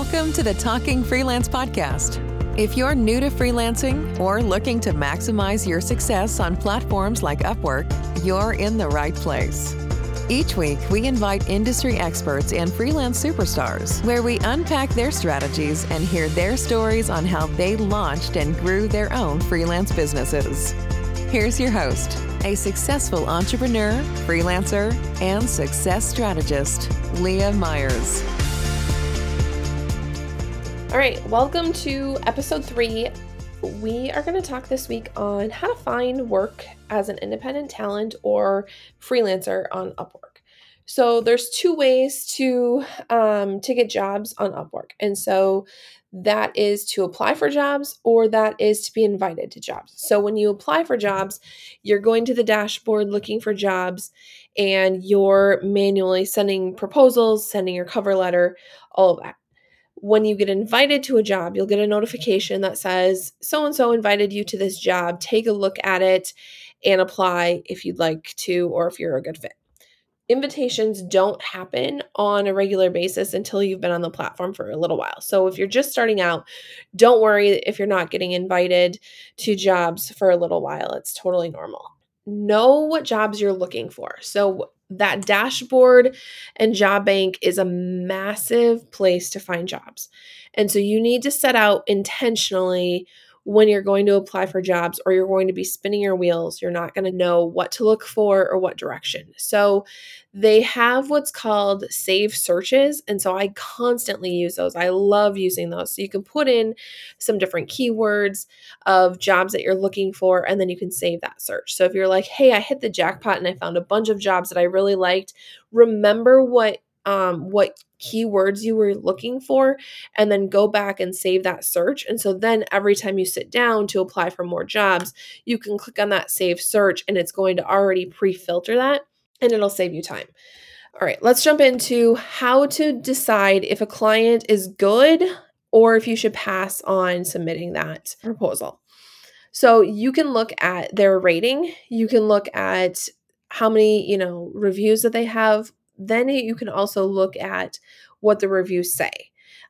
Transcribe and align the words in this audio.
Welcome 0.00 0.32
to 0.34 0.44
the 0.44 0.54
Talking 0.54 1.02
Freelance 1.02 1.48
Podcast. 1.48 2.22
If 2.56 2.76
you're 2.76 2.94
new 2.94 3.18
to 3.18 3.30
freelancing 3.30 4.16
or 4.20 4.40
looking 4.40 4.78
to 4.78 4.92
maximize 4.92 5.66
your 5.66 5.80
success 5.80 6.38
on 6.38 6.56
platforms 6.56 7.24
like 7.24 7.40
Upwork, 7.40 7.84
you're 8.24 8.52
in 8.52 8.78
the 8.78 8.88
right 8.88 9.12
place. 9.12 9.74
Each 10.28 10.56
week, 10.56 10.78
we 10.88 11.08
invite 11.08 11.50
industry 11.50 11.96
experts 11.96 12.52
and 12.52 12.72
freelance 12.72 13.20
superstars 13.20 14.00
where 14.04 14.22
we 14.22 14.38
unpack 14.44 14.88
their 14.90 15.10
strategies 15.10 15.84
and 15.90 16.04
hear 16.04 16.28
their 16.28 16.56
stories 16.56 17.10
on 17.10 17.26
how 17.26 17.48
they 17.48 17.74
launched 17.76 18.36
and 18.36 18.56
grew 18.60 18.86
their 18.86 19.12
own 19.12 19.40
freelance 19.40 19.90
businesses. 19.90 20.74
Here's 21.32 21.58
your 21.58 21.72
host, 21.72 22.16
a 22.44 22.54
successful 22.54 23.28
entrepreneur, 23.28 23.90
freelancer, 24.28 24.94
and 25.20 25.50
success 25.50 26.04
strategist, 26.04 26.88
Leah 27.14 27.52
Myers. 27.52 28.22
All 30.90 30.96
right, 30.96 31.22
welcome 31.28 31.70
to 31.74 32.16
episode 32.26 32.64
three. 32.64 33.10
We 33.82 34.10
are 34.10 34.22
going 34.22 34.40
to 34.40 34.48
talk 34.48 34.68
this 34.68 34.88
week 34.88 35.10
on 35.16 35.50
how 35.50 35.74
to 35.74 35.78
find 35.82 36.30
work 36.30 36.64
as 36.88 37.10
an 37.10 37.18
independent 37.18 37.70
talent 37.70 38.14
or 38.22 38.66
freelancer 38.98 39.66
on 39.70 39.90
Upwork. 39.92 40.40
So 40.86 41.20
there's 41.20 41.50
two 41.50 41.74
ways 41.74 42.24
to 42.36 42.86
um, 43.10 43.60
to 43.60 43.74
get 43.74 43.90
jobs 43.90 44.34
on 44.38 44.52
Upwork, 44.52 44.92
and 44.98 45.16
so 45.16 45.66
that 46.10 46.56
is 46.56 46.86
to 46.86 47.04
apply 47.04 47.34
for 47.34 47.50
jobs 47.50 48.00
or 48.02 48.26
that 48.28 48.58
is 48.58 48.80
to 48.86 48.92
be 48.94 49.04
invited 49.04 49.50
to 49.50 49.60
jobs. 49.60 49.92
So 49.94 50.18
when 50.18 50.38
you 50.38 50.48
apply 50.48 50.84
for 50.84 50.96
jobs, 50.96 51.38
you're 51.82 51.98
going 51.98 52.24
to 52.24 52.34
the 52.34 52.42
dashboard 52.42 53.10
looking 53.10 53.42
for 53.42 53.52
jobs, 53.52 54.10
and 54.56 55.04
you're 55.04 55.60
manually 55.62 56.24
sending 56.24 56.74
proposals, 56.74 57.48
sending 57.48 57.74
your 57.74 57.84
cover 57.84 58.16
letter, 58.16 58.56
all 58.92 59.18
of 59.18 59.22
that 59.22 59.34
when 60.00 60.24
you 60.24 60.36
get 60.36 60.48
invited 60.48 61.02
to 61.04 61.16
a 61.16 61.22
job, 61.22 61.56
you'll 61.56 61.66
get 61.66 61.78
a 61.78 61.86
notification 61.86 62.60
that 62.62 62.78
says, 62.78 63.32
so 63.40 63.64
and 63.66 63.74
so 63.74 63.92
invited 63.92 64.32
you 64.32 64.44
to 64.44 64.58
this 64.58 64.78
job. 64.78 65.20
Take 65.20 65.46
a 65.46 65.52
look 65.52 65.76
at 65.84 66.02
it 66.02 66.32
and 66.84 67.00
apply 67.00 67.62
if 67.66 67.84
you'd 67.84 67.98
like 67.98 68.34
to 68.36 68.68
or 68.68 68.86
if 68.86 68.98
you're 68.98 69.16
a 69.16 69.22
good 69.22 69.38
fit. 69.38 69.54
Invitations 70.28 71.02
don't 71.02 71.42
happen 71.42 72.02
on 72.16 72.46
a 72.46 72.52
regular 72.52 72.90
basis 72.90 73.32
until 73.32 73.62
you've 73.62 73.80
been 73.80 73.90
on 73.90 74.02
the 74.02 74.10
platform 74.10 74.52
for 74.52 74.70
a 74.70 74.76
little 74.76 74.98
while. 74.98 75.20
So 75.20 75.46
if 75.46 75.56
you're 75.56 75.66
just 75.66 75.90
starting 75.90 76.20
out, 76.20 76.46
don't 76.94 77.22
worry 77.22 77.50
if 77.50 77.78
you're 77.78 77.88
not 77.88 78.10
getting 78.10 78.32
invited 78.32 79.00
to 79.38 79.56
jobs 79.56 80.10
for 80.10 80.30
a 80.30 80.36
little 80.36 80.60
while. 80.60 80.92
It's 80.92 81.14
totally 81.14 81.48
normal. 81.48 81.82
Know 82.26 82.80
what 82.80 83.04
jobs 83.04 83.40
you're 83.40 83.54
looking 83.54 83.88
for. 83.88 84.16
So 84.20 84.72
that 84.90 85.26
dashboard 85.26 86.16
and 86.56 86.74
job 86.74 87.04
bank 87.04 87.38
is 87.42 87.58
a 87.58 87.64
massive 87.64 88.90
place 88.90 89.30
to 89.30 89.40
find 89.40 89.68
jobs. 89.68 90.08
And 90.54 90.70
so 90.70 90.78
you 90.78 91.00
need 91.00 91.22
to 91.22 91.30
set 91.30 91.54
out 91.54 91.82
intentionally 91.86 93.06
when 93.48 93.66
you're 93.66 93.80
going 93.80 94.04
to 94.04 94.14
apply 94.14 94.44
for 94.44 94.60
jobs 94.60 95.00
or 95.06 95.12
you're 95.14 95.26
going 95.26 95.46
to 95.46 95.54
be 95.54 95.64
spinning 95.64 96.02
your 96.02 96.14
wheels. 96.14 96.60
You're 96.60 96.70
not 96.70 96.94
going 96.94 97.06
to 97.06 97.10
know 97.10 97.46
what 97.46 97.72
to 97.72 97.84
look 97.84 98.04
for 98.04 98.46
or 98.46 98.58
what 98.58 98.76
direction. 98.76 99.32
So 99.38 99.86
they 100.34 100.60
have 100.60 101.08
what's 101.08 101.30
called 101.30 101.86
save 101.88 102.36
searches. 102.36 103.02
And 103.08 103.22
so 103.22 103.38
I 103.38 103.48
constantly 103.54 104.28
use 104.32 104.56
those. 104.56 104.76
I 104.76 104.90
love 104.90 105.38
using 105.38 105.70
those. 105.70 105.96
So 105.96 106.02
you 106.02 106.10
can 106.10 106.22
put 106.22 106.46
in 106.46 106.74
some 107.16 107.38
different 107.38 107.70
keywords 107.70 108.44
of 108.84 109.18
jobs 109.18 109.54
that 109.54 109.62
you're 109.62 109.74
looking 109.74 110.12
for, 110.12 110.46
and 110.46 110.60
then 110.60 110.68
you 110.68 110.76
can 110.76 110.90
save 110.90 111.22
that 111.22 111.40
search. 111.40 111.74
So 111.74 111.86
if 111.86 111.94
you're 111.94 112.06
like, 112.06 112.26
hey, 112.26 112.52
I 112.52 112.60
hit 112.60 112.82
the 112.82 112.90
jackpot 112.90 113.38
and 113.38 113.48
I 113.48 113.54
found 113.54 113.78
a 113.78 113.80
bunch 113.80 114.10
of 114.10 114.20
jobs 114.20 114.50
that 114.50 114.58
I 114.58 114.64
really 114.64 114.94
liked, 114.94 115.32
remember 115.72 116.44
what 116.44 116.82
um, 117.08 117.48
what 117.48 117.82
keywords 117.98 118.60
you 118.60 118.76
were 118.76 118.94
looking 118.94 119.40
for 119.40 119.78
and 120.14 120.30
then 120.30 120.50
go 120.50 120.68
back 120.68 121.00
and 121.00 121.16
save 121.16 121.42
that 121.42 121.64
search. 121.64 122.04
And 122.06 122.20
so 122.20 122.34
then 122.34 122.66
every 122.70 122.94
time 122.94 123.18
you 123.18 123.24
sit 123.24 123.50
down 123.50 123.86
to 123.88 124.02
apply 124.02 124.28
for 124.28 124.44
more 124.44 124.62
jobs, 124.62 125.14
you 125.46 125.56
can 125.56 125.78
click 125.78 125.98
on 125.98 126.10
that 126.10 126.30
save 126.30 126.60
search 126.60 127.04
and 127.08 127.16
it's 127.16 127.32
going 127.32 127.56
to 127.56 127.66
already 127.66 128.04
pre 128.04 128.34
filter 128.34 128.76
that 128.76 129.06
and 129.40 129.52
it'll 129.52 129.70
save 129.70 129.94
you 129.94 130.02
time. 130.02 130.26
All 131.00 131.06
right, 131.06 131.22
let's 131.22 131.42
jump 131.42 131.62
into 131.62 132.16
how 132.16 132.66
to 132.66 132.92
decide 132.92 133.64
if 133.64 133.80
a 133.80 133.86
client 133.86 134.44
is 134.46 134.68
good 134.68 135.22
or 135.70 135.96
if 135.96 136.06
you 136.06 136.14
should 136.14 136.34
pass 136.34 136.82
on 136.82 137.24
submitting 137.24 137.72
that 137.72 138.16
proposal. 138.22 138.82
So 139.50 139.80
you 139.80 140.12
can 140.12 140.28
look 140.34 140.52
at 140.62 140.94
their 140.94 141.18
rating, 141.18 141.72
you 141.88 142.06
can 142.06 142.24
look 142.24 142.54
at 142.54 143.08
how 143.48 143.70
many, 143.70 144.08
you 144.10 144.18
know, 144.18 144.50
reviews 144.54 145.00
that 145.02 145.12
they 145.12 145.24
have 145.24 145.72
then 145.98 146.28
you 146.28 146.54
can 146.54 146.68
also 146.68 147.04
look 147.04 147.36
at 147.36 147.78
what 148.20 148.40
the 148.40 148.48
reviews 148.48 148.92
say. 148.92 149.10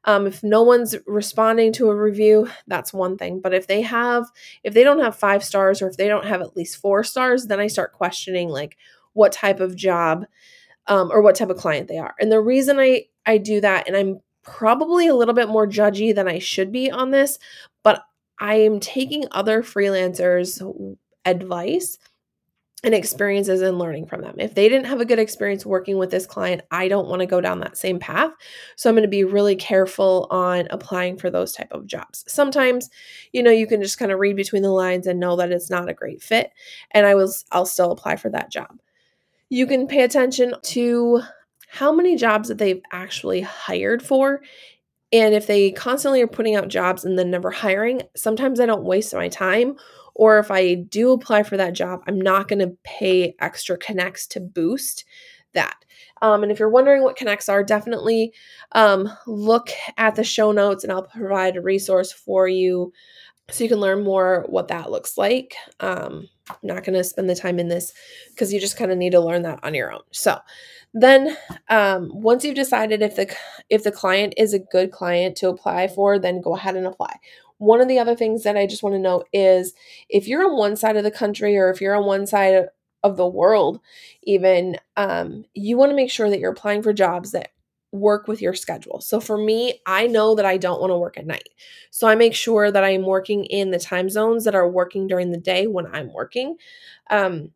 Um, 0.04 0.26
if 0.26 0.42
no 0.42 0.62
one's 0.62 0.94
responding 1.06 1.72
to 1.74 1.90
a 1.90 1.96
review, 1.96 2.48
that's 2.66 2.92
one 2.92 3.18
thing. 3.18 3.40
But 3.40 3.52
if 3.52 3.66
they 3.66 3.82
have, 3.82 4.26
if 4.62 4.72
they 4.74 4.84
don't 4.84 5.00
have 5.00 5.16
five 5.16 5.42
stars 5.42 5.82
or 5.82 5.88
if 5.88 5.96
they 5.96 6.08
don't 6.08 6.26
have 6.26 6.40
at 6.40 6.56
least 6.56 6.76
four 6.76 7.02
stars, 7.02 7.46
then 7.46 7.60
I 7.60 7.66
start 7.66 7.92
questioning 7.92 8.48
like 8.48 8.76
what 9.12 9.32
type 9.32 9.60
of 9.60 9.76
job 9.76 10.26
um, 10.86 11.10
or 11.10 11.20
what 11.20 11.34
type 11.34 11.50
of 11.50 11.56
client 11.56 11.88
they 11.88 11.98
are. 11.98 12.14
And 12.20 12.30
the 12.30 12.40
reason 12.40 12.78
I 12.78 13.06
I 13.26 13.38
do 13.38 13.60
that, 13.60 13.86
and 13.86 13.96
I'm 13.96 14.20
probably 14.42 15.08
a 15.08 15.14
little 15.14 15.34
bit 15.34 15.48
more 15.48 15.66
judgy 15.66 16.14
than 16.14 16.28
I 16.28 16.38
should 16.38 16.72
be 16.72 16.90
on 16.90 17.10
this, 17.10 17.38
but 17.82 18.02
I 18.40 18.54
am 18.54 18.80
taking 18.80 19.24
other 19.30 19.62
freelancers' 19.62 20.62
advice 21.24 21.98
and 22.84 22.94
experiences 22.94 23.60
and 23.60 23.78
learning 23.78 24.06
from 24.06 24.20
them. 24.20 24.36
If 24.38 24.54
they 24.54 24.68
didn't 24.68 24.86
have 24.86 25.00
a 25.00 25.04
good 25.04 25.18
experience 25.18 25.66
working 25.66 25.98
with 25.98 26.10
this 26.10 26.26
client, 26.26 26.62
I 26.70 26.86
don't 26.86 27.08
want 27.08 27.20
to 27.20 27.26
go 27.26 27.40
down 27.40 27.60
that 27.60 27.76
same 27.76 27.98
path. 27.98 28.30
So 28.76 28.88
I'm 28.88 28.94
going 28.94 29.02
to 29.02 29.08
be 29.08 29.24
really 29.24 29.56
careful 29.56 30.28
on 30.30 30.68
applying 30.70 31.16
for 31.16 31.28
those 31.28 31.52
type 31.52 31.72
of 31.72 31.86
jobs. 31.86 32.24
Sometimes, 32.28 32.88
you 33.32 33.42
know, 33.42 33.50
you 33.50 33.66
can 33.66 33.82
just 33.82 33.98
kind 33.98 34.12
of 34.12 34.20
read 34.20 34.36
between 34.36 34.62
the 34.62 34.70
lines 34.70 35.06
and 35.06 35.18
know 35.18 35.34
that 35.36 35.50
it's 35.50 35.70
not 35.70 35.88
a 35.88 35.94
great 35.94 36.22
fit 36.22 36.52
and 36.92 37.04
I 37.04 37.14
will 37.14 37.32
I'll 37.50 37.66
still 37.66 37.90
apply 37.90 38.16
for 38.16 38.30
that 38.30 38.50
job. 38.50 38.78
You 39.48 39.66
can 39.66 39.88
pay 39.88 40.02
attention 40.02 40.54
to 40.62 41.22
how 41.70 41.92
many 41.92 42.16
jobs 42.16 42.48
that 42.48 42.58
they've 42.58 42.82
actually 42.92 43.40
hired 43.40 44.02
for 44.02 44.40
and 45.12 45.34
if 45.34 45.46
they 45.46 45.72
constantly 45.72 46.20
are 46.20 46.26
putting 46.26 46.54
out 46.54 46.68
jobs 46.68 47.04
and 47.04 47.18
then 47.18 47.30
never 47.30 47.50
hiring, 47.50 48.02
sometimes 48.14 48.60
I 48.60 48.66
don't 48.66 48.84
waste 48.84 49.14
my 49.14 49.28
time 49.28 49.76
or 50.18 50.38
if 50.40 50.50
I 50.50 50.74
do 50.74 51.12
apply 51.12 51.44
for 51.44 51.56
that 51.56 51.72
job, 51.72 52.02
I'm 52.06 52.20
not 52.20 52.48
going 52.48 52.58
to 52.58 52.76
pay 52.82 53.34
extra 53.40 53.78
connects 53.78 54.26
to 54.28 54.40
boost 54.40 55.04
that. 55.54 55.76
Um, 56.20 56.42
and 56.42 56.50
if 56.50 56.58
you're 56.58 56.68
wondering 56.68 57.02
what 57.02 57.16
connects 57.16 57.48
are, 57.48 57.62
definitely 57.62 58.34
um, 58.72 59.08
look 59.26 59.70
at 59.96 60.16
the 60.16 60.24
show 60.24 60.50
notes 60.50 60.82
and 60.82 60.92
I'll 60.92 61.04
provide 61.04 61.56
a 61.56 61.62
resource 61.62 62.12
for 62.12 62.48
you 62.48 62.92
so 63.48 63.64
you 63.64 63.70
can 63.70 63.80
learn 63.80 64.04
more 64.04 64.44
what 64.48 64.68
that 64.68 64.90
looks 64.90 65.16
like. 65.16 65.54
Um, 65.80 66.28
I'm 66.50 66.56
not 66.62 66.84
going 66.84 66.98
to 66.98 67.04
spend 67.04 67.30
the 67.30 67.36
time 67.36 67.60
in 67.60 67.68
this 67.68 67.92
because 68.30 68.52
you 68.52 68.60
just 68.60 68.76
kind 68.76 68.90
of 68.90 68.98
need 68.98 69.12
to 69.12 69.20
learn 69.20 69.42
that 69.42 69.60
on 69.62 69.72
your 69.72 69.92
own. 69.92 70.02
So 70.10 70.38
then 70.94 71.36
um, 71.68 72.10
once 72.12 72.44
you've 72.44 72.56
decided 72.56 73.02
if 73.02 73.16
the 73.16 73.34
if 73.70 73.84
the 73.84 73.92
client 73.92 74.34
is 74.36 74.52
a 74.52 74.58
good 74.58 74.90
client 74.90 75.36
to 75.36 75.48
apply 75.48 75.88
for, 75.88 76.18
then 76.18 76.40
go 76.40 76.56
ahead 76.56 76.76
and 76.76 76.86
apply. 76.86 77.16
One 77.58 77.80
of 77.80 77.88
the 77.88 77.98
other 77.98 78.16
things 78.16 78.44
that 78.44 78.56
I 78.56 78.66
just 78.66 78.82
want 78.82 78.94
to 78.94 79.00
note 79.00 79.28
is 79.32 79.74
if 80.08 80.26
you're 80.26 80.44
on 80.44 80.56
one 80.56 80.76
side 80.76 80.96
of 80.96 81.04
the 81.04 81.10
country 81.10 81.56
or 81.56 81.70
if 81.70 81.80
you're 81.80 81.96
on 81.96 82.06
one 82.06 82.26
side 82.26 82.66
of 83.02 83.16
the 83.16 83.28
world, 83.28 83.80
even, 84.22 84.76
um, 84.96 85.44
you 85.54 85.76
want 85.76 85.90
to 85.90 85.96
make 85.96 86.10
sure 86.10 86.30
that 86.30 86.38
you're 86.38 86.52
applying 86.52 86.82
for 86.82 86.92
jobs 86.92 87.32
that 87.32 87.50
work 87.92 88.28
with 88.28 88.42
your 88.42 88.54
schedule. 88.54 89.00
So 89.00 89.18
for 89.20 89.38
me, 89.38 89.80
I 89.86 90.06
know 90.06 90.34
that 90.34 90.44
I 90.44 90.56
don't 90.56 90.80
want 90.80 90.90
to 90.90 90.98
work 90.98 91.16
at 91.16 91.26
night. 91.26 91.48
So 91.90 92.06
I 92.06 92.14
make 92.14 92.34
sure 92.34 92.70
that 92.70 92.84
I'm 92.84 93.04
working 93.04 93.44
in 93.46 93.70
the 93.70 93.78
time 93.78 94.10
zones 94.10 94.44
that 94.44 94.54
are 94.54 94.68
working 94.68 95.06
during 95.06 95.30
the 95.30 95.38
day 95.38 95.66
when 95.66 95.86
I'm 95.86 96.12
working. 96.12 96.56
Um, 97.10 97.52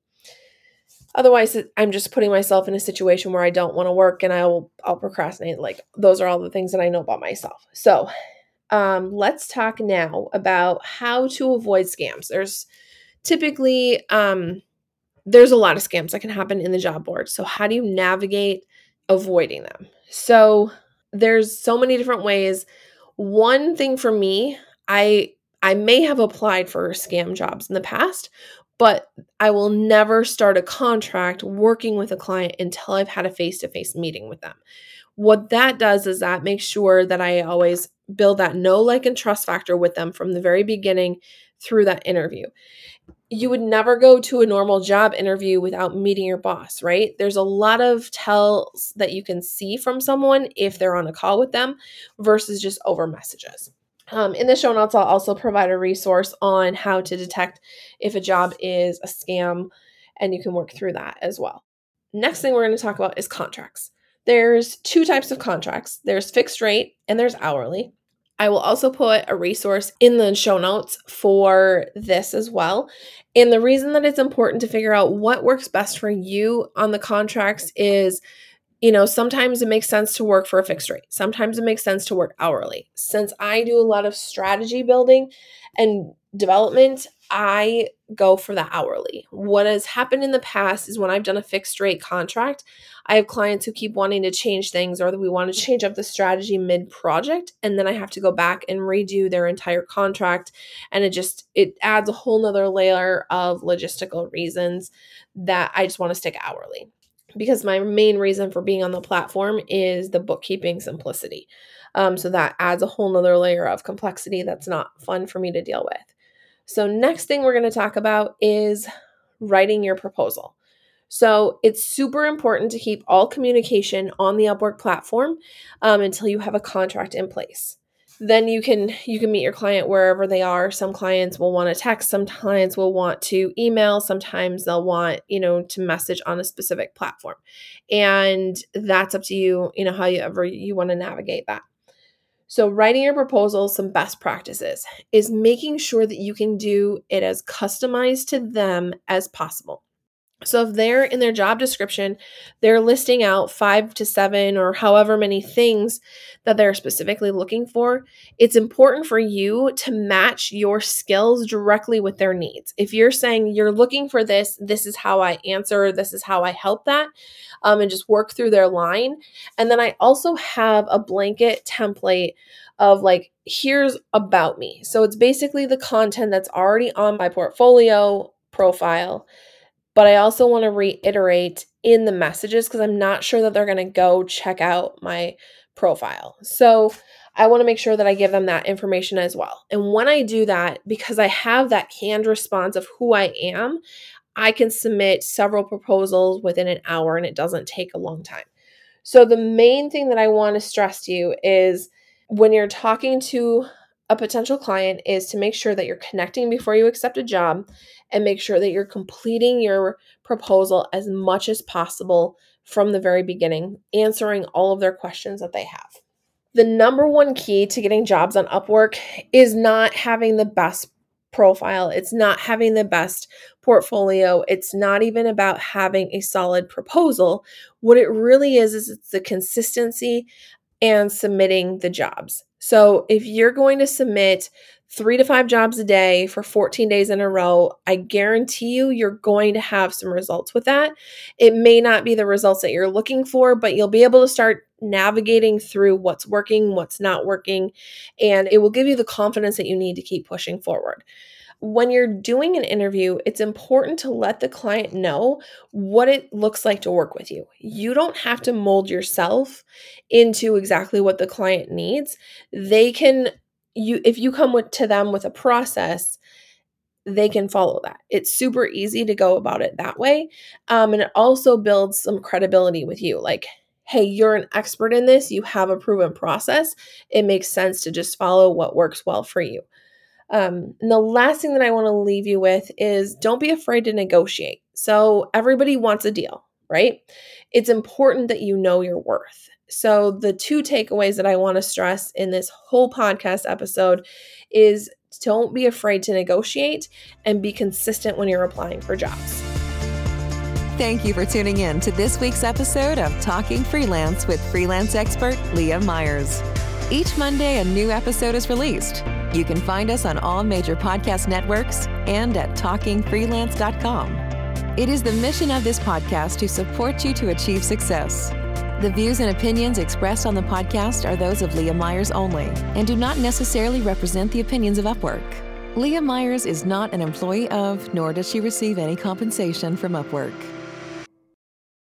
otherwise 1.14 1.56
i'm 1.76 1.93
just 1.93 2.12
putting 2.12 2.31
myself 2.31 2.69
in 2.69 2.75
a 2.75 2.81
situation 2.81 3.32
where 3.32 3.43
i 3.43 3.50
don't 3.50 3.75
want 3.75 3.87
to 3.87 3.93
work 3.93 4.22
and 4.22 4.32
i'll 4.32 4.70
i'll 4.84 4.96
procrastinate 4.96 5.58
like 5.58 5.81
those 5.96 6.20
are 6.20 6.26
all 6.26 6.38
the 6.38 6.50
things 6.50 6.72
that 6.72 6.81
i 6.81 6.88
know 6.88 7.00
about 7.00 7.20
myself 7.20 7.66
so 7.72 8.08
um, 8.72 9.12
let's 9.12 9.46
talk 9.46 9.78
now 9.78 10.28
about 10.32 10.84
how 10.84 11.28
to 11.28 11.54
avoid 11.54 11.86
scams. 11.86 12.28
There's 12.28 12.66
typically 13.22 14.08
um, 14.08 14.62
there's 15.24 15.52
a 15.52 15.56
lot 15.56 15.76
of 15.76 15.88
scams 15.88 16.10
that 16.10 16.20
can 16.20 16.30
happen 16.30 16.60
in 16.60 16.72
the 16.72 16.78
job 16.78 17.04
board. 17.04 17.28
So 17.28 17.44
how 17.44 17.69
do 17.69 17.74
you 17.76 17.84
navigate 17.84 18.64
avoiding 19.08 19.62
them? 19.62 19.86
So 20.10 20.72
there's 21.12 21.56
so 21.56 21.78
many 21.78 21.96
different 21.96 22.24
ways. 22.24 22.66
One 23.16 23.76
thing 23.76 23.96
for 23.96 24.10
me, 24.10 24.58
I 24.88 25.34
I 25.62 25.74
may 25.74 26.00
have 26.00 26.19
applied 26.19 26.69
for 26.69 26.90
scam 26.90 27.34
jobs 27.34 27.69
in 27.69 27.74
the 27.74 27.80
past, 27.80 28.30
but 28.78 29.06
I 29.38 29.50
will 29.50 29.69
never 29.69 30.24
start 30.24 30.56
a 30.56 30.62
contract 30.62 31.44
working 31.44 31.96
with 31.96 32.10
a 32.10 32.16
client 32.16 32.56
until 32.58 32.94
I've 32.94 33.06
had 33.06 33.26
a 33.26 33.30
face-to-face 33.30 33.94
meeting 33.94 34.28
with 34.28 34.40
them. 34.40 34.56
What 35.16 35.50
that 35.50 35.78
does 35.78 36.06
is 36.06 36.20
that 36.20 36.42
makes 36.42 36.64
sure 36.64 37.04
that 37.06 37.20
I 37.20 37.42
always 37.42 37.88
build 38.14 38.38
that 38.38 38.56
know, 38.56 38.80
like, 38.80 39.06
and 39.06 39.16
trust 39.16 39.46
factor 39.46 39.76
with 39.76 39.94
them 39.94 40.12
from 40.12 40.32
the 40.32 40.40
very 40.40 40.62
beginning 40.62 41.20
through 41.62 41.84
that 41.84 42.06
interview. 42.06 42.46
You 43.30 43.48
would 43.50 43.60
never 43.60 43.96
go 43.96 44.20
to 44.20 44.40
a 44.40 44.46
normal 44.46 44.80
job 44.80 45.14
interview 45.14 45.60
without 45.60 45.96
meeting 45.96 46.26
your 46.26 46.38
boss, 46.38 46.82
right? 46.82 47.12
There's 47.18 47.36
a 47.36 47.42
lot 47.42 47.80
of 47.80 48.10
tells 48.10 48.92
that 48.96 49.12
you 49.12 49.22
can 49.22 49.42
see 49.42 49.76
from 49.76 50.00
someone 50.00 50.48
if 50.56 50.78
they're 50.78 50.96
on 50.96 51.06
a 51.06 51.12
call 51.12 51.38
with 51.38 51.52
them 51.52 51.76
versus 52.18 52.60
just 52.60 52.80
over 52.84 53.06
messages. 53.06 53.70
Um, 54.10 54.34
in 54.34 54.46
the 54.46 54.56
show 54.56 54.72
notes, 54.72 54.94
I'll 54.94 55.04
also 55.04 55.34
provide 55.34 55.70
a 55.70 55.78
resource 55.78 56.34
on 56.42 56.74
how 56.74 57.00
to 57.00 57.16
detect 57.16 57.60
if 58.00 58.14
a 58.14 58.20
job 58.20 58.54
is 58.60 59.00
a 59.02 59.06
scam, 59.06 59.68
and 60.20 60.34
you 60.34 60.42
can 60.42 60.52
work 60.52 60.72
through 60.72 60.94
that 60.94 61.16
as 61.22 61.38
well. 61.38 61.62
Next 62.12 62.42
thing 62.42 62.52
we're 62.52 62.66
going 62.66 62.76
to 62.76 62.82
talk 62.82 62.96
about 62.96 63.18
is 63.18 63.28
contracts. 63.28 63.91
There's 64.24 64.76
two 64.76 65.04
types 65.04 65.30
of 65.30 65.38
contracts 65.38 66.00
there's 66.04 66.30
fixed 66.30 66.60
rate 66.60 66.96
and 67.08 67.19
there's 67.19 67.34
hourly. 67.36 67.92
I 68.38 68.48
will 68.48 68.58
also 68.58 68.90
put 68.90 69.24
a 69.28 69.36
resource 69.36 69.92
in 70.00 70.19
the 70.19 70.34
show 70.34 70.58
notes 70.58 70.98
for 71.06 71.86
this 71.94 72.34
as 72.34 72.50
well. 72.50 72.88
And 73.36 73.52
the 73.52 73.60
reason 73.60 73.92
that 73.92 74.04
it's 74.04 74.19
important 74.19 74.60
to 74.62 74.69
figure 74.69 74.92
out 74.92 75.14
what 75.14 75.44
works 75.44 75.69
best 75.69 75.98
for 75.98 76.10
you 76.10 76.69
on 76.74 76.90
the 76.90 76.98
contracts 76.98 77.72
is 77.76 78.20
you 78.82 78.90
know, 78.90 79.06
sometimes 79.06 79.62
it 79.62 79.69
makes 79.69 79.86
sense 79.86 80.12
to 80.14 80.24
work 80.24 80.48
for 80.48 80.58
a 80.58 80.64
fixed 80.64 80.90
rate. 80.90 81.04
Sometimes 81.08 81.56
it 81.56 81.62
makes 81.62 81.84
sense 81.84 82.04
to 82.06 82.16
work 82.16 82.34
hourly. 82.40 82.90
Since 82.94 83.32
I 83.38 83.62
do 83.62 83.78
a 83.78 83.86
lot 83.86 84.04
of 84.04 84.16
strategy 84.16 84.82
building 84.82 85.30
and 85.78 86.12
development, 86.36 87.06
I 87.32 87.88
go 88.14 88.37
for 88.37 88.55
the 88.55 88.69
hourly. 88.70 89.26
What 89.31 89.64
has 89.64 89.87
happened 89.87 90.23
in 90.23 90.32
the 90.32 90.38
past 90.40 90.87
is 90.87 90.99
when 90.99 91.11
I've 91.11 91.23
done 91.23 91.38
a 91.38 91.43
fixed 91.43 91.81
rate 91.81 92.00
contract, 92.00 92.62
I 93.06 93.17
have 93.17 93.26
clients 93.26 93.64
who 93.64 93.73
keep 93.73 93.94
wanting 93.94 94.23
to 94.25 94.31
change 94.31 94.70
things 94.70 95.00
or 95.00 95.11
that 95.11 95.19
we 95.19 95.31
want 95.31 95.52
to 95.52 95.58
change 95.58 95.82
up 95.82 95.94
the 95.94 96.05
strategy 96.05 96.58
mid 96.58 96.90
project 96.90 97.52
and 97.62 97.79
then 97.79 97.87
I 97.87 97.93
have 97.93 98.11
to 98.11 98.20
go 98.20 98.31
back 98.31 98.67
and 98.69 98.81
redo 98.81 99.31
their 99.31 99.46
entire 99.46 99.81
contract 99.81 100.52
and 100.93 101.05
it 101.05 101.11
just 101.11 101.49
it 101.55 101.75
adds 101.81 102.11
a 102.11 102.12
whole 102.12 102.43
nother 102.43 102.69
layer 102.69 103.25
of 103.31 103.62
logistical 103.62 104.31
reasons 104.31 104.90
that 105.34 105.73
I 105.75 105.87
just 105.87 105.99
want 105.99 106.11
to 106.11 106.14
stick 106.14 106.37
hourly. 106.44 106.90
Because 107.34 107.64
my 107.64 107.79
main 107.79 108.19
reason 108.19 108.50
for 108.50 108.61
being 108.61 108.84
on 108.84 108.90
the 108.90 109.00
platform 109.00 109.58
is 109.67 110.11
the 110.11 110.20
bookkeeping 110.20 110.81
simplicity. 110.81 111.49
Um, 111.94 112.19
so 112.19 112.29
that 112.29 112.56
adds 112.58 112.82
a 112.82 112.87
whole 112.87 113.11
nother 113.11 113.38
layer 113.38 113.67
of 113.67 113.84
complexity 113.84 114.43
that's 114.43 114.69
not 114.69 115.02
fun 115.02 115.26
for 115.26 115.38
me 115.38 115.50
to 115.52 115.62
deal 115.62 115.88
with. 115.90 116.14
So, 116.66 116.86
next 116.86 117.26
thing 117.26 117.42
we're 117.42 117.58
going 117.58 117.70
to 117.70 117.70
talk 117.70 117.96
about 117.96 118.36
is 118.40 118.88
writing 119.40 119.82
your 119.82 119.96
proposal. 119.96 120.54
So, 121.08 121.58
it's 121.62 121.84
super 121.84 122.26
important 122.26 122.70
to 122.72 122.78
keep 122.78 123.04
all 123.06 123.26
communication 123.26 124.10
on 124.18 124.36
the 124.36 124.44
Upwork 124.44 124.78
platform 124.78 125.36
um, 125.82 126.00
until 126.00 126.28
you 126.28 126.38
have 126.38 126.54
a 126.54 126.60
contract 126.60 127.14
in 127.14 127.28
place. 127.28 127.78
Then 128.24 128.46
you 128.46 128.62
can 128.62 128.92
you 129.04 129.18
can 129.18 129.32
meet 129.32 129.42
your 129.42 129.52
client 129.52 129.88
wherever 129.88 130.28
they 130.28 130.42
are. 130.42 130.70
Some 130.70 130.92
clients 130.92 131.40
will 131.40 131.52
want 131.52 131.74
to 131.74 131.80
text, 131.80 132.08
some 132.08 132.24
clients 132.24 132.76
will 132.76 132.92
want 132.92 133.20
to 133.22 133.52
email, 133.58 134.00
sometimes 134.00 134.64
they'll 134.64 134.84
want, 134.84 135.22
you 135.26 135.40
know, 135.40 135.62
to 135.62 135.80
message 135.80 136.20
on 136.24 136.38
a 136.38 136.44
specific 136.44 136.94
platform. 136.94 137.34
And 137.90 138.56
that's 138.74 139.16
up 139.16 139.24
to 139.24 139.34
you, 139.34 139.72
you 139.74 139.84
know, 139.84 139.92
how 139.92 140.04
you 140.04 140.20
ever 140.20 140.44
you 140.44 140.76
want 140.76 140.90
to 140.90 140.94
navigate 140.94 141.46
that. 141.48 141.62
So, 142.52 142.69
writing 142.69 143.02
your 143.02 143.14
proposal, 143.14 143.66
some 143.66 143.93
best 143.93 144.20
practices 144.20 144.84
is 145.10 145.31
making 145.31 145.78
sure 145.78 146.06
that 146.06 146.19
you 146.19 146.34
can 146.34 146.58
do 146.58 146.99
it 147.08 147.22
as 147.22 147.43
customized 147.43 148.26
to 148.26 148.40
them 148.40 148.93
as 149.08 149.26
possible. 149.26 149.82
So 150.44 150.66
if 150.66 150.74
they're 150.74 151.04
in 151.04 151.20
their 151.20 151.32
job 151.32 151.58
description, 151.58 152.16
they're 152.60 152.80
listing 152.80 153.22
out 153.22 153.50
five 153.50 153.94
to 153.94 154.04
seven 154.04 154.56
or 154.56 154.72
however 154.72 155.16
many 155.16 155.40
things 155.40 156.00
that 156.44 156.56
they're 156.56 156.74
specifically 156.74 157.30
looking 157.30 157.66
for, 157.66 158.04
it's 158.38 158.56
important 158.56 159.06
for 159.06 159.18
you 159.18 159.72
to 159.76 159.92
match 159.92 160.52
your 160.52 160.80
skills 160.80 161.46
directly 161.46 162.00
with 162.00 162.18
their 162.18 162.34
needs. 162.34 162.74
If 162.76 162.92
you're 162.92 163.10
saying 163.10 163.48
you're 163.48 163.72
looking 163.72 164.08
for 164.08 164.24
this, 164.24 164.58
this 164.60 164.86
is 164.86 164.96
how 164.96 165.20
I 165.20 165.38
answer, 165.44 165.92
this 165.92 166.12
is 166.12 166.22
how 166.24 166.42
I 166.42 166.50
help 166.50 166.84
that, 166.86 167.08
um, 167.62 167.80
and 167.80 167.90
just 167.90 168.08
work 168.08 168.32
through 168.32 168.50
their 168.50 168.68
line. 168.68 169.16
And 169.56 169.70
then 169.70 169.80
I 169.80 169.96
also 170.00 170.34
have 170.36 170.86
a 170.90 170.98
blanket 170.98 171.64
template 171.64 172.34
of 172.78 173.02
like, 173.02 173.30
here's 173.44 173.96
about 174.12 174.58
me. 174.58 174.82
So 174.82 175.04
it's 175.04 175.16
basically 175.16 175.66
the 175.66 175.76
content 175.76 176.30
that's 176.30 176.48
already 176.48 176.92
on 176.92 177.16
my 177.16 177.28
portfolio 177.28 178.32
profile 178.50 179.26
but 179.94 180.06
I 180.06 180.16
also 180.16 180.46
want 180.46 180.64
to 180.64 180.70
reiterate 180.70 181.66
in 181.82 182.04
the 182.04 182.12
messages 182.12 182.66
because 182.66 182.80
I'm 182.80 182.98
not 182.98 183.24
sure 183.24 183.42
that 183.42 183.52
they're 183.52 183.66
going 183.66 183.76
to 183.76 183.84
go 183.84 184.24
check 184.24 184.60
out 184.60 185.02
my 185.02 185.36
profile. 185.74 186.36
So 186.42 186.92
I 187.34 187.46
want 187.46 187.60
to 187.60 187.66
make 187.66 187.78
sure 187.78 187.96
that 187.96 188.06
I 188.06 188.14
give 188.14 188.30
them 188.30 188.46
that 188.46 188.66
information 188.66 189.18
as 189.18 189.34
well. 189.34 189.64
And 189.70 189.92
when 189.92 190.08
I 190.08 190.22
do 190.22 190.44
that, 190.46 190.80
because 190.86 191.18
I 191.18 191.28
have 191.28 191.70
that 191.70 191.90
canned 191.98 192.26
response 192.26 192.76
of 192.76 192.86
who 192.98 193.14
I 193.14 193.32
am, 193.42 193.80
I 194.36 194.52
can 194.52 194.70
submit 194.70 195.22
several 195.22 195.64
proposals 195.64 196.42
within 196.42 196.68
an 196.68 196.80
hour 196.86 197.16
and 197.16 197.26
it 197.26 197.36
doesn't 197.36 197.66
take 197.66 197.92
a 197.94 197.98
long 197.98 198.22
time. 198.22 198.44
So 199.02 199.24
the 199.24 199.36
main 199.36 199.90
thing 199.90 200.08
that 200.10 200.18
I 200.18 200.28
want 200.28 200.54
to 200.54 200.60
stress 200.60 201.04
to 201.04 201.12
you 201.12 201.34
is 201.42 201.90
when 202.28 202.52
you're 202.52 202.68
talking 202.68 203.20
to 203.20 203.66
a 204.12 204.16
potential 204.16 204.58
client 204.58 205.00
is 205.06 205.26
to 205.26 205.38
make 205.38 205.54
sure 205.54 205.74
that 205.74 205.86
you're 205.86 205.96
connecting 205.96 206.50
before 206.50 206.76
you 206.76 206.86
accept 206.86 207.16
a 207.16 207.22
job 207.22 207.66
and 208.12 208.22
make 208.22 208.40
sure 208.40 208.60
that 208.60 208.70
you're 208.70 208.84
completing 208.84 209.60
your 209.60 209.96
proposal 210.22 210.86
as 210.92 211.08
much 211.08 211.48
as 211.48 211.62
possible 211.62 212.36
from 212.64 212.92
the 212.92 213.00
very 213.00 213.22
beginning, 213.22 213.78
answering 213.94 214.44
all 214.52 214.72
of 214.72 214.80
their 214.80 214.92
questions 214.92 215.40
that 215.40 215.52
they 215.52 215.64
have. 215.64 215.88
The 216.52 216.62
number 216.64 217.08
one 217.08 217.34
key 217.34 217.66
to 217.66 217.80
getting 217.80 218.04
jobs 218.04 218.36
on 218.36 218.44
Upwork 218.48 218.98
is 219.32 219.54
not 219.54 219.94
having 219.94 220.36
the 220.36 220.44
best 220.44 220.90
profile, 221.32 221.88
it's 221.88 222.12
not 222.12 222.38
having 222.38 222.74
the 222.74 222.84
best 222.84 223.26
portfolio, 223.62 224.44
it's 224.46 224.74
not 224.74 225.02
even 225.02 225.26
about 225.26 225.58
having 225.58 226.10
a 226.12 226.20
solid 226.20 226.68
proposal. 226.68 227.46
What 227.80 227.96
it 227.96 228.10
really 228.10 228.58
is, 228.58 228.74
is 228.74 228.90
it's 228.90 229.08
the 229.08 229.20
consistency 229.20 230.26
and 230.82 231.10
submitting 231.10 231.78
the 231.78 231.88
jobs. 231.88 232.44
So 232.64 233.06
if 233.08 233.26
you're 233.26 233.50
going 233.50 233.80
to 233.80 233.88
submit 233.88 234.48
three 234.88 235.16
to 235.16 235.24
five 235.24 235.48
jobs 235.48 235.80
a 235.80 235.84
day 235.84 236.28
for 236.28 236.44
14 236.44 236.88
days 236.88 237.10
in 237.10 237.20
a 237.20 237.28
row, 237.28 237.72
I 237.88 237.96
guarantee 237.96 238.68
you, 238.76 238.90
you're 238.90 239.10
going 239.10 239.54
to 239.54 239.60
have 239.60 239.92
some 239.92 240.12
results 240.12 240.54
with 240.54 240.64
that. 240.66 240.92
It 241.38 241.54
may 241.54 241.80
not 241.80 242.04
be 242.04 242.14
the 242.14 242.24
results 242.24 242.60
that 242.60 242.70
you're 242.70 242.88
looking 242.88 243.24
for, 243.24 243.56
but 243.56 243.74
you'll 243.74 243.88
be 243.88 244.04
able 244.04 244.20
to 244.20 244.28
start 244.28 244.68
navigating 244.80 245.58
through 245.58 245.96
what's 245.96 246.24
working, 246.24 246.76
what's 246.76 247.00
not 247.00 247.26
working, 247.26 247.72
and 248.20 248.48
it 248.52 248.58
will 248.58 248.70
give 248.70 248.86
you 248.86 248.94
the 248.94 249.02
confidence 249.02 249.56
that 249.56 249.66
you 249.66 249.76
need 249.76 249.96
to 249.96 250.02
keep 250.02 250.28
pushing 250.28 250.60
forward 250.60 251.02
when 251.62 251.92
you're 251.92 252.08
doing 252.08 252.56
an 252.56 252.64
interview, 252.64 253.18
it's 253.24 253.40
important 253.40 253.96
to 254.00 254.10
let 254.10 254.40
the 254.40 254.48
client 254.48 254.92
know 254.92 255.40
what 255.70 256.08
it 256.08 256.32
looks 256.32 256.64
like 256.64 256.82
to 256.82 256.90
work 256.90 257.14
with 257.14 257.31
you. 257.31 257.46
You 257.60 257.94
don't 257.94 258.16
have 258.16 258.42
to 258.42 258.52
mold 258.52 258.90
yourself 258.90 259.62
into 260.10 260.56
exactly 260.56 261.00
what 261.00 261.19
the 261.19 261.26
client 261.26 261.70
needs. 261.70 262.16
They 262.52 262.90
can 262.90 263.28
you 263.74 264.00
if 264.04 264.19
you 264.19 264.32
come 264.32 264.52
with, 264.52 264.72
to 264.72 264.88
them 264.88 265.12
with 265.12 265.24
a 265.24 265.31
process, 265.31 266.19
they 267.06 267.28
can 267.28 267.48
follow 267.48 267.81
that. 267.84 267.98
It's 268.10 268.34
super 268.34 268.66
easy 268.66 269.04
to 269.04 269.14
go 269.14 269.36
about 269.36 269.62
it 269.62 269.76
that 269.78 270.00
way. 270.00 270.31
Um, 270.66 270.92
and 270.92 271.02
it 271.02 271.10
also 271.14 271.56
builds 271.56 272.02
some 272.02 272.20
credibility 272.20 272.84
with 272.84 273.00
you. 273.00 273.20
Like, 273.20 273.46
hey, 273.84 274.02
you're 274.02 274.34
an 274.34 274.48
expert 274.52 274.92
in 274.92 275.06
this, 275.06 275.31
you 275.31 275.42
have 275.42 275.70
a 275.70 275.76
proven 275.76 276.12
process. 276.12 276.74
It 277.08 277.22
makes 277.22 277.48
sense 277.48 277.82
to 277.82 277.92
just 277.92 278.19
follow 278.19 278.50
what 278.50 278.74
works 278.76 279.06
well 279.06 279.22
for 279.22 279.40
you. 279.40 279.62
Um, 280.32 280.74
and 280.81 280.91
the 280.91 280.98
last 280.98 281.43
thing 281.43 281.53
that 281.53 281.62
I 281.62 281.70
want 281.70 281.84
to 281.86 281.93
leave 281.93 282.27
you 282.27 282.41
with 282.41 282.70
is 282.79 283.15
don't 283.15 283.39
be 283.39 283.51
afraid 283.51 283.84
to 283.84 283.93
negotiate. 283.93 284.62
So, 284.74 285.31
everybody 285.34 285.77
wants 285.77 286.06
a 286.06 286.10
deal, 286.10 286.44
right? 286.69 287.01
It's 287.53 287.69
important 287.69 288.29
that 288.29 288.41
you 288.41 288.56
know 288.56 288.81
your 288.81 288.98
worth. 288.98 289.51
So, 289.69 290.10
the 290.10 290.32
two 290.32 290.62
takeaways 290.62 291.17
that 291.17 291.27
I 291.27 291.36
want 291.36 291.56
to 291.56 291.62
stress 291.62 292.10
in 292.15 292.31
this 292.31 292.51
whole 292.69 292.91
podcast 292.91 293.43
episode 293.46 294.06
is 294.51 294.91
don't 295.20 295.55
be 295.55 295.67
afraid 295.67 296.03
to 296.05 296.15
negotiate 296.15 296.89
and 297.24 297.43
be 297.43 297.53
consistent 297.53 298.17
when 298.17 298.29
you're 298.29 298.44
applying 298.44 298.81
for 298.81 298.96
jobs. 298.96 299.43
Thank 300.79 301.05
you 301.05 301.12
for 301.12 301.27
tuning 301.27 301.58
in 301.58 301.81
to 301.81 301.93
this 301.93 302.19
week's 302.19 302.43
episode 302.43 302.98
of 302.98 303.19
Talking 303.20 303.62
Freelance 303.62 304.27
with 304.27 304.41
freelance 304.51 304.94
expert 304.94 305.39
Leah 305.55 305.81
Myers. 305.81 306.43
Each 306.91 307.17
Monday, 307.17 307.58
a 307.58 307.65
new 307.65 307.91
episode 307.91 308.34
is 308.34 308.51
released. 308.51 309.03
You 309.32 309.44
can 309.44 309.56
find 309.56 309.91
us 309.91 310.05
on 310.05 310.19
all 310.19 310.44
major 310.44 310.77
podcast 310.77 311.27
networks 311.27 311.86
and 312.06 312.36
at 312.36 312.51
talkingfreelance.com. 312.51 314.12
It 314.79 314.89
is 314.89 315.03
the 315.03 315.12
mission 315.12 315.51
of 315.51 315.65
this 315.65 315.79
podcast 315.79 316.39
to 316.39 316.48
support 316.48 317.05
you 317.05 317.15
to 317.15 317.31
achieve 317.31 317.65
success. 317.65 318.31
The 318.82 318.93
views 318.94 319.20
and 319.20 319.34
opinions 319.34 319.79
expressed 319.79 320.27
on 320.27 320.34
the 320.34 320.43
podcast 320.43 321.08
are 321.08 321.17
those 321.17 321.41
of 321.41 321.55
Leah 321.55 321.72
Myers 321.72 322.10
only 322.10 322.46
and 322.74 322.86
do 322.86 322.96
not 322.96 323.17
necessarily 323.19 323.81
represent 323.81 324.31
the 324.32 324.41
opinions 324.41 324.77
of 324.77 324.84
Upwork. 324.84 325.22
Leah 325.77 326.03
Myers 326.03 326.44
is 326.44 326.67
not 326.67 326.93
an 326.93 327.01
employee 327.01 327.48
of, 327.48 327.94
nor 327.94 328.12
does 328.12 328.29
she 328.29 328.41
receive 328.41 328.77
any 328.77 328.96
compensation 328.96 329.77
from 329.77 329.93
Upwork. 329.93 330.34